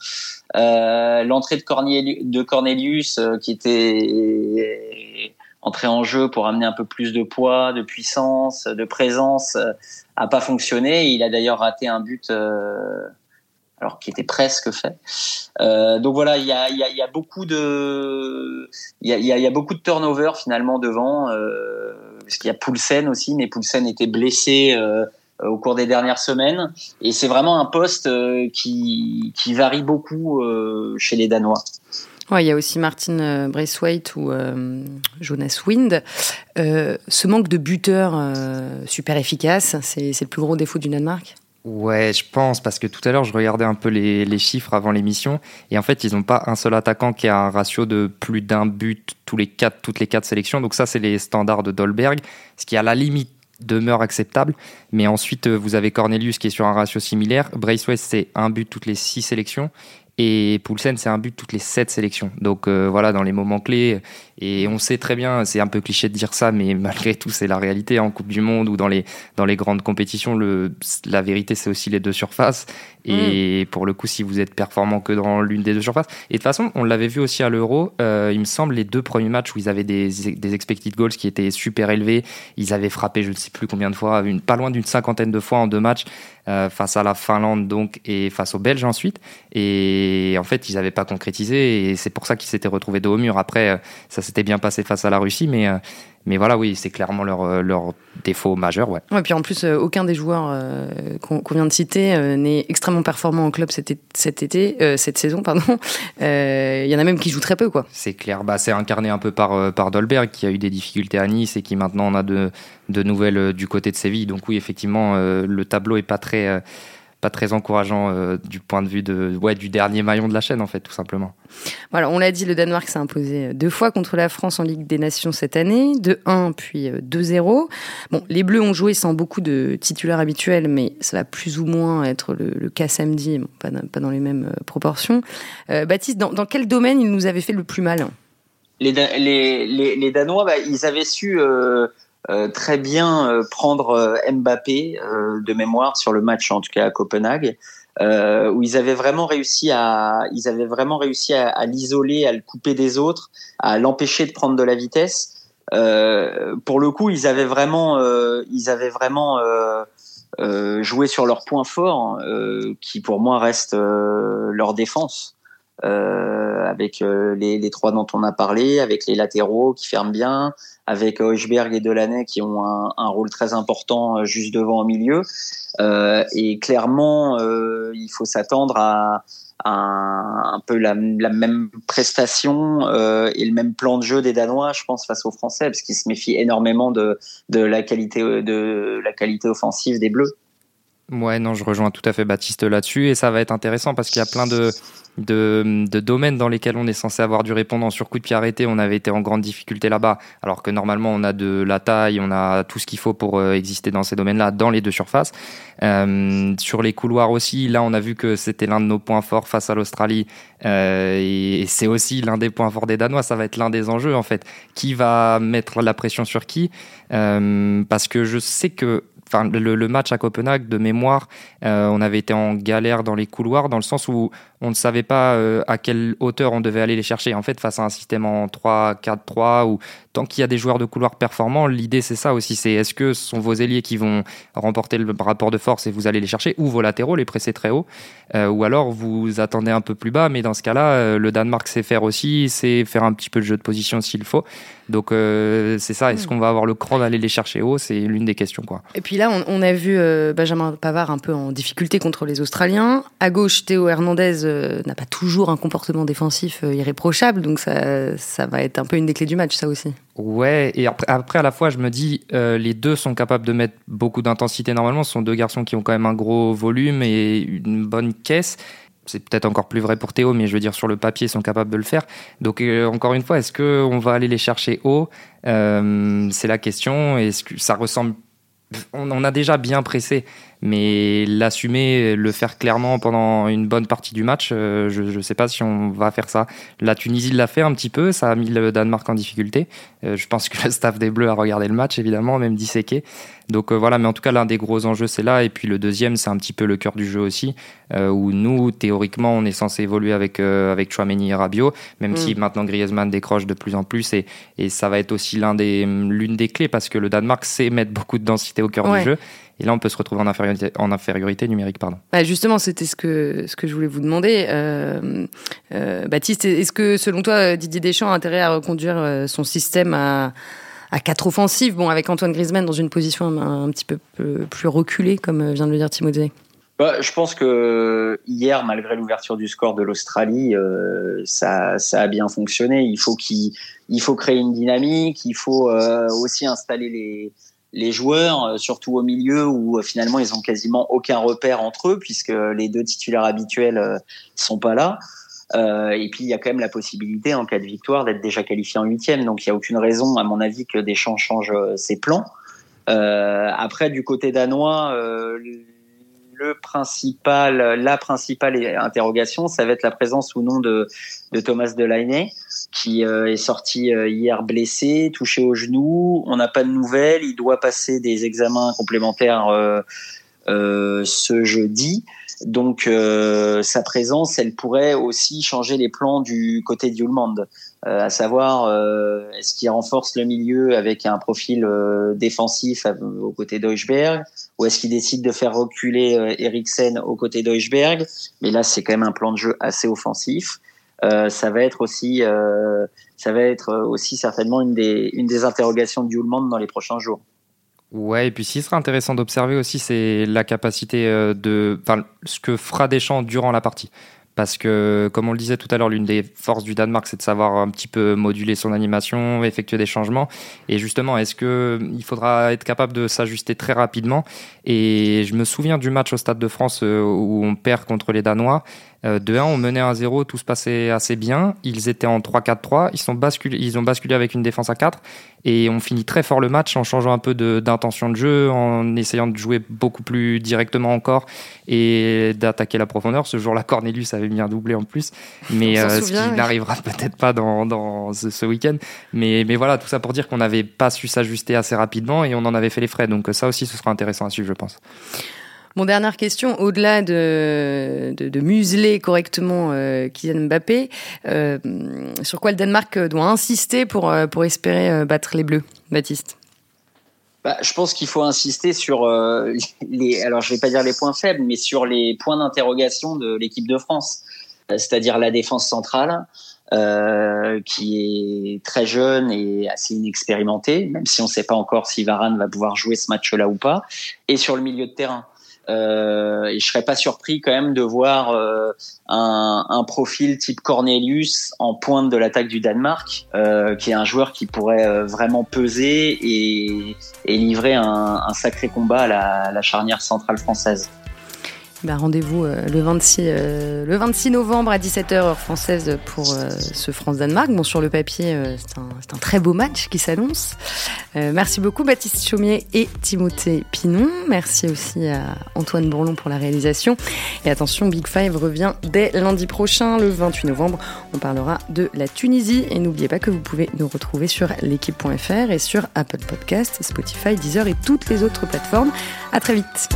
[0.57, 7.12] Euh, l'entrée de, Cornelius, euh, qui était entré en jeu pour amener un peu plus
[7.12, 9.73] de poids, de puissance, de présence, euh,
[10.16, 11.09] a pas fonctionné.
[11.09, 12.31] Il a d'ailleurs raté un but
[13.79, 14.97] alors qui était presque fait.
[16.01, 18.71] Donc voilà, il y a, beaucoup de,
[19.03, 23.35] il y a, beaucoup de turnover finalement devant, euh, parce qu'il y a Poulsen aussi,
[23.35, 24.75] mais Poulsen était blessé
[25.42, 26.72] au cours des dernières semaines.
[27.01, 31.62] Et c'est vraiment un poste euh, qui, qui varie beaucoup euh, chez les Danois.
[32.31, 34.33] Ouais, il y a aussi Martin Braithwaite ou
[35.20, 36.03] Jonas Wind.
[36.57, 38.20] ce manque de buteurs
[38.87, 41.37] super efficace, c'est le plus gros défaut du Danemark?
[41.66, 44.72] Ouais, je pense, parce que tout à l'heure, je regardais un peu les, les chiffres
[44.72, 45.40] avant l'émission,
[45.72, 48.40] et en fait, ils n'ont pas un seul attaquant qui a un ratio de plus
[48.40, 50.61] d'un but tous les quatre, toutes les quatre sélections.
[50.61, 52.20] Donc ça, c'est les standards de Dolberg,
[52.57, 54.55] ce qui, à la limite, demeure acceptable.
[54.92, 57.51] Mais ensuite, euh, vous avez Cornelius qui est sur un ratio similaire.
[57.53, 59.71] Braceway, c'est un but toutes les six sélections.
[60.18, 62.31] Et Poulsen, c'est un but toutes les sept sélections.
[62.40, 64.00] Donc euh, voilà, dans les moments clés,
[64.38, 67.29] et on sait très bien, c'est un peu cliché de dire ça, mais malgré tout,
[67.29, 69.05] c'est la réalité en Coupe du Monde ou dans les,
[69.37, 70.35] dans les grandes compétitions.
[70.35, 70.74] Le,
[71.05, 72.66] la vérité, c'est aussi les deux surfaces.
[73.05, 73.66] Et mm.
[73.66, 76.07] pour le coup, si vous êtes performant que dans l'une des deux surfaces.
[76.31, 78.85] Et de toute façon, on l'avait vu aussi à l'Euro, euh, il me semble, les
[78.85, 82.24] deux premiers matchs où ils avaient des, des expected goals qui étaient super élevés.
[82.57, 85.31] Ils avaient frappé, je ne sais plus combien de fois, une, pas loin d'une cinquantaine
[85.31, 86.05] de fois en deux matchs.
[86.48, 89.18] Euh, face à la Finlande donc et face aux Belges ensuite
[89.50, 90.06] et
[90.38, 93.19] en fait ils n'avaient pas concrétisé et c'est pour ça qu'ils s'étaient retrouvés dos au
[93.19, 93.77] mur après euh,
[94.09, 95.79] ça c'était bien passé face à la Russie, mais, euh,
[96.27, 97.92] mais voilà, oui, c'est clairement leur, euh, leur
[98.25, 98.88] défaut majeur.
[98.88, 99.01] Ouais.
[99.12, 100.53] ouais puis en plus, aucun des joueurs
[101.21, 105.62] qu'on vient de citer n'est extrêmement performant en club cet, cet été, cette saison, pardon.
[106.21, 107.87] Il y en a même qui jouent très peu, quoi.
[107.92, 108.42] C'est clair.
[108.42, 111.57] Bah, c'est incarné un peu par, par Dolberg, qui a eu des difficultés à Nice
[111.57, 112.51] et qui maintenant en a de,
[112.88, 114.27] de nouvelles du côté de Séville.
[114.27, 116.62] Donc oui, effectivement, le tableau est pas très
[117.27, 120.41] pas très encourageant euh, du point de vue de, ouais, du dernier maillon de la
[120.41, 121.35] chaîne, en fait, tout simplement.
[121.91, 124.87] Voilà, on l'a dit, le Danemark s'est imposé deux fois contre la France en Ligue
[124.87, 127.65] des Nations cette année, de 1 puis 2-0.
[127.65, 127.67] Euh,
[128.12, 131.67] bon, les Bleus ont joué sans beaucoup de titulaires habituels, mais ça va plus ou
[131.67, 135.21] moins être le, cas samedi, pas, dans, les mêmes euh, proportions.
[135.69, 138.07] Baptiste, dans, quel domaine ils nous avaient fait le plus mal?
[138.79, 141.89] Les, les, les, Danois, bah, ils avaient su euh,
[142.53, 144.99] très bien euh, prendre euh, Mbappé
[145.41, 147.57] de mémoire sur le match en tout cas à Copenhague.
[147.99, 152.43] Où ils avaient vraiment réussi à ils avaient vraiment réussi à, à l'isoler à le
[152.43, 155.49] couper des autres à l'empêcher de prendre de la vitesse.
[155.71, 157.99] Pour le coup ils avaient vraiment
[158.51, 159.41] ils avaient vraiment
[160.83, 162.21] joué sur leur point fort
[162.83, 165.36] qui pour moi reste leur défense
[165.83, 170.55] avec les, les, trois dont on a parlé, avec les latéraux qui ferment bien,
[170.87, 174.85] avec Hochberg et Delaney qui ont un, un, rôle très important euh, juste devant au
[174.85, 175.23] milieu.
[175.81, 179.25] Euh, et clairement, euh, il faut s'attendre à,
[179.65, 184.33] à, un peu la, la même prestation euh, et le même plan de jeu des
[184.33, 188.21] Danois, je pense, face aux Français, parce qu'ils se méfient énormément de, de la qualité
[188.21, 190.37] de la qualité offensive des Bleus.
[191.12, 194.11] Ouais, non, je rejoins tout à fait Baptiste là-dessus et ça va être intéressant parce
[194.11, 194.73] qu'il y a plein de,
[195.19, 197.90] de, domaines dans lesquels on est censé avoir du répondant.
[197.90, 201.12] Sur coup de pied arrêté, on avait été en grande difficulté là-bas, alors que normalement
[201.12, 204.03] on a de la taille, on a tout ce qu'il faut pour euh, exister dans
[204.03, 205.31] ces domaines-là, dans les deux surfaces.
[205.85, 209.23] Euh, sur les couloirs aussi, là on a vu que c'était l'un de nos points
[209.23, 210.27] forts face à l'Australie
[210.64, 213.23] euh, et c'est aussi l'un des points forts des Danois.
[213.23, 214.45] Ça va être l'un des enjeux en fait.
[214.75, 216.71] Qui va mettre la pression sur qui?
[217.09, 221.29] Parce que je sais que enfin le, match à Copenhague de mémoire,
[221.65, 224.75] euh, on avait été en galère dans les couloirs dans le sens où on ne
[224.75, 227.35] savait pas euh, à quelle hauteur on devait aller les chercher.
[227.35, 229.79] En fait, face à un système en 3-4-3 ou
[230.12, 232.95] tant qu'il y a des joueurs de couloir performants, l'idée c'est ça aussi, c'est est-ce
[232.95, 236.21] que ce sont vos ailiers qui vont remporter le rapport de force et vous allez
[236.21, 237.87] les chercher ou vos latéraux les presser très haut
[238.35, 241.69] euh, ou alors vous attendez un peu plus bas mais dans ce cas-là le Danemark
[241.69, 244.45] sait faire aussi, c'est faire un petit peu de jeu de position s'il faut.
[244.89, 246.29] Donc c'est ça, est-ce hmm.
[246.29, 248.83] qu'on va avoir le cran d'aller les chercher haut, c'est l'une des questions quoi.
[248.95, 249.98] Et puis là on, a vu
[250.35, 254.94] Benjamin Pavard un peu en difficulté contre les Australiens, à gauche Théo Hernandez euh, n'a
[254.94, 259.14] pas toujours un comportement défensif euh, irréprochable, donc ça, va être un peu une des
[259.14, 259.92] clés du match, ça aussi.
[260.16, 263.52] Ouais, et après, à la fois, je me dis, euh, les deux sont capables de
[263.52, 265.05] mettre beaucoup d'intensité normalement.
[265.05, 268.57] Ce sont deux garçons qui ont quand même un gros volume et une bonne caisse.
[269.05, 271.31] C'est peut-être encore plus vrai pour Théo, mais je veux dire, sur le papier, ils
[271.31, 272.02] sont capables de le faire.
[272.40, 272.61] Donc,
[272.92, 275.09] encore une fois, est-ce qu'on va aller les chercher haut?
[275.44, 277.16] C'est la question.
[277.16, 278.14] Est-ce que ça ressemble
[278.92, 280.24] on, a déjà bien pressé
[280.66, 285.35] mais l'assumer, le faire clairement pendant une bonne partie du match, euh, je ne sais
[285.35, 286.46] pas si on va faire ça.
[286.81, 289.68] La Tunisie l'a fait un petit peu, ça a mis le Danemark en difficulté.
[290.05, 293.05] Euh, je pense que le staff des Bleus a regardé le match, évidemment, même disséqué.
[293.48, 295.44] Donc euh, voilà, mais en tout cas, l'un des gros enjeux, c'est là.
[295.44, 297.55] Et puis le deuxième, c'est un petit peu le cœur du jeu aussi,
[297.94, 302.16] où nous, théoriquement, on est censé évoluer avec, avec Chouameni et Rabiot, même mm.
[302.16, 304.12] si maintenant Griezmann décroche de plus en plus.
[304.12, 304.26] Et,
[304.59, 307.92] et ça va être aussi l'une des, des clés, parce que le Danemark sait mettre
[307.92, 309.18] beaucoup de densité au cœur du jeu.
[309.59, 311.79] Et là, on peut se retrouver en infériorité, en infériorité numérique.
[311.79, 311.97] Pardon.
[312.12, 314.47] Bah justement, c'était ce que, ce que je voulais vous demander.
[314.49, 315.27] Euh,
[315.73, 319.95] euh, Baptiste, est-ce que selon toi, Didier Deschamps a intérêt à reconduire euh, son système
[319.95, 320.35] à,
[320.90, 323.99] à quatre offensives, bon, avec Antoine Griezmann dans une position un, petit peu
[324.51, 326.33] plus reculée, comme vient de le dire Timothée
[326.79, 332.07] bah, je pense que hier, malgré l'ouverture du score de l'Australie, euh, ça, ça, a
[332.07, 332.83] bien fonctionné.
[332.83, 333.53] Il faut qu'il,
[333.88, 335.25] il faut créer une dynamique.
[335.25, 337.33] Il faut euh, aussi installer les,
[337.72, 341.90] les joueurs, euh, surtout au milieu où euh, finalement ils ont quasiment aucun repère entre
[341.90, 343.98] eux puisque les deux titulaires habituels euh,
[344.35, 344.98] sont pas là.
[345.55, 348.42] et puis il y a quand même la possibilité en cas de victoire d'être déjà
[348.42, 349.24] qualifié en huitième.
[349.24, 352.24] Donc il y a aucune raison, à mon avis, que Deschamps change ses plans.
[352.87, 354.92] après du côté danois,
[356.38, 360.88] le principal, la principale interrogation, ça va être la présence ou non de,
[361.33, 362.33] de Thomas Delaney,
[362.72, 366.22] qui euh, est sorti euh, hier blessé, touché au genou.
[366.26, 367.22] On n'a pas de nouvelles.
[367.24, 372.05] Il doit passer des examens complémentaires euh, ce jeudi.
[372.44, 372.87] Donc
[373.62, 377.35] sa présence, elle pourrait aussi changer les plans du côté d'Ulmand,
[377.83, 378.70] à savoir
[379.38, 381.66] est-ce qu'il renforce le milieu avec un profil
[382.14, 382.87] défensif
[383.22, 384.22] aux côtés d'Euchberg
[384.59, 388.07] ou est-ce qu'il décide de faire reculer Eriksen aux côtés d'Euchberg
[388.42, 390.61] Mais là, c'est quand même un plan de jeu assez offensif.
[391.04, 396.18] Euh, ça va être aussi, euh, ça va être aussi certainement une des, interrogations du
[396.18, 397.20] monde dans les prochains jours.
[397.92, 402.40] Ouais, et puis ce qui sera intéressant d'observer aussi, c'est la capacité de, enfin, ce
[402.40, 403.90] que fera Deschamps durant la partie
[404.37, 407.16] parce que, comme on le disait tout à l'heure, l'une des forces du Danemark, c'est
[407.16, 410.28] de savoir un petit peu moduler son animation, effectuer des changements.
[410.68, 414.24] Et justement, est-ce que il faudra être capable de s'ajuster très rapidement?
[414.66, 418.12] Et je me souviens du match au Stade de France euh, où on perd contre
[418.12, 418.62] les Danois.
[419.07, 421.55] Euh, de 1, on menait 1-0, tout se passait assez bien.
[421.62, 424.99] Ils étaient en 3-4-3, ils, sont basculés, ils ont basculé avec une défense à 4
[425.45, 428.97] et on finit très fort le match en changeant un peu d'intention de, jeu, en
[428.97, 431.27] essayant de jouer beaucoup plus directement encore
[431.69, 433.27] et d'attaquer la profondeur.
[433.27, 435.12] Ce jour-là, Cornelius avait bien doublé en plus,
[435.51, 438.77] mais euh, ce qui n'arrivera peut-être pas dans, ce, week-end.
[439.12, 442.35] Mais, mais voilà, tout ça pour dire qu'on n'avait pas su s'ajuster assez rapidement et
[442.35, 443.07] on en avait fait les frais.
[443.07, 444.81] Donc ça aussi, ce sera intéressant à suivre, je pense.
[445.77, 450.89] Mon dernière question, au-delà de, museler correctement euh, Kylian Mbappé,
[451.27, 451.59] euh,
[452.23, 456.39] sur quoi le Danemark doit insister pour, euh, pour espérer battre les Bleus, Baptiste?
[457.45, 459.07] Bah, je pense qu'il faut insister sur
[459.89, 463.37] les, alors je vais pas dire les points faibles, mais sur les points d'interrogation de
[463.37, 464.23] l'équipe de France,
[464.69, 466.27] c'est-à-dire la défense centrale,
[466.73, 471.87] euh, qui est très jeune et assez inexpérimenté, même si on ne sait pas encore
[471.87, 473.83] si Varane va pouvoir jouer ce match-là ou pas,
[474.27, 475.27] et sur le milieu de terrain.
[475.68, 478.72] Euh, et je serais pas surpris quand même de voir euh,
[479.09, 484.05] un, un, profil type Cornelius en pointe de l'attaque du Danemark, euh, qui est un
[484.05, 489.53] joueur qui pourrait euh, vraiment peser et, et livrer un, un, sacré combat à la,
[489.53, 490.88] la charnière centrale française.
[491.87, 493.22] Ben, rendez-vous le 26
[493.87, 497.51] le 26 novembre à 17h heure française pour ce France-Danemark.
[497.51, 500.57] Bon, sur le papier, c'est un, un, très beau match qui s'annonce.
[501.14, 504.09] merci beaucoup Baptiste Chaumier et Timothée Pinon.
[504.28, 506.97] Merci aussi à Antoine Bourlon pour la réalisation.
[507.45, 510.78] Et attention, Big Five revient dès lundi prochain, le 28 novembre.
[511.14, 512.64] On parlera de la Tunisie.
[512.70, 517.37] Et n'oubliez pas que vous pouvez nous retrouver sur l'équipe.fr et sur Apple Podcast, Spotify,
[517.37, 518.91] Deezer et toutes les autres plateformes.
[519.32, 519.89] À très vite.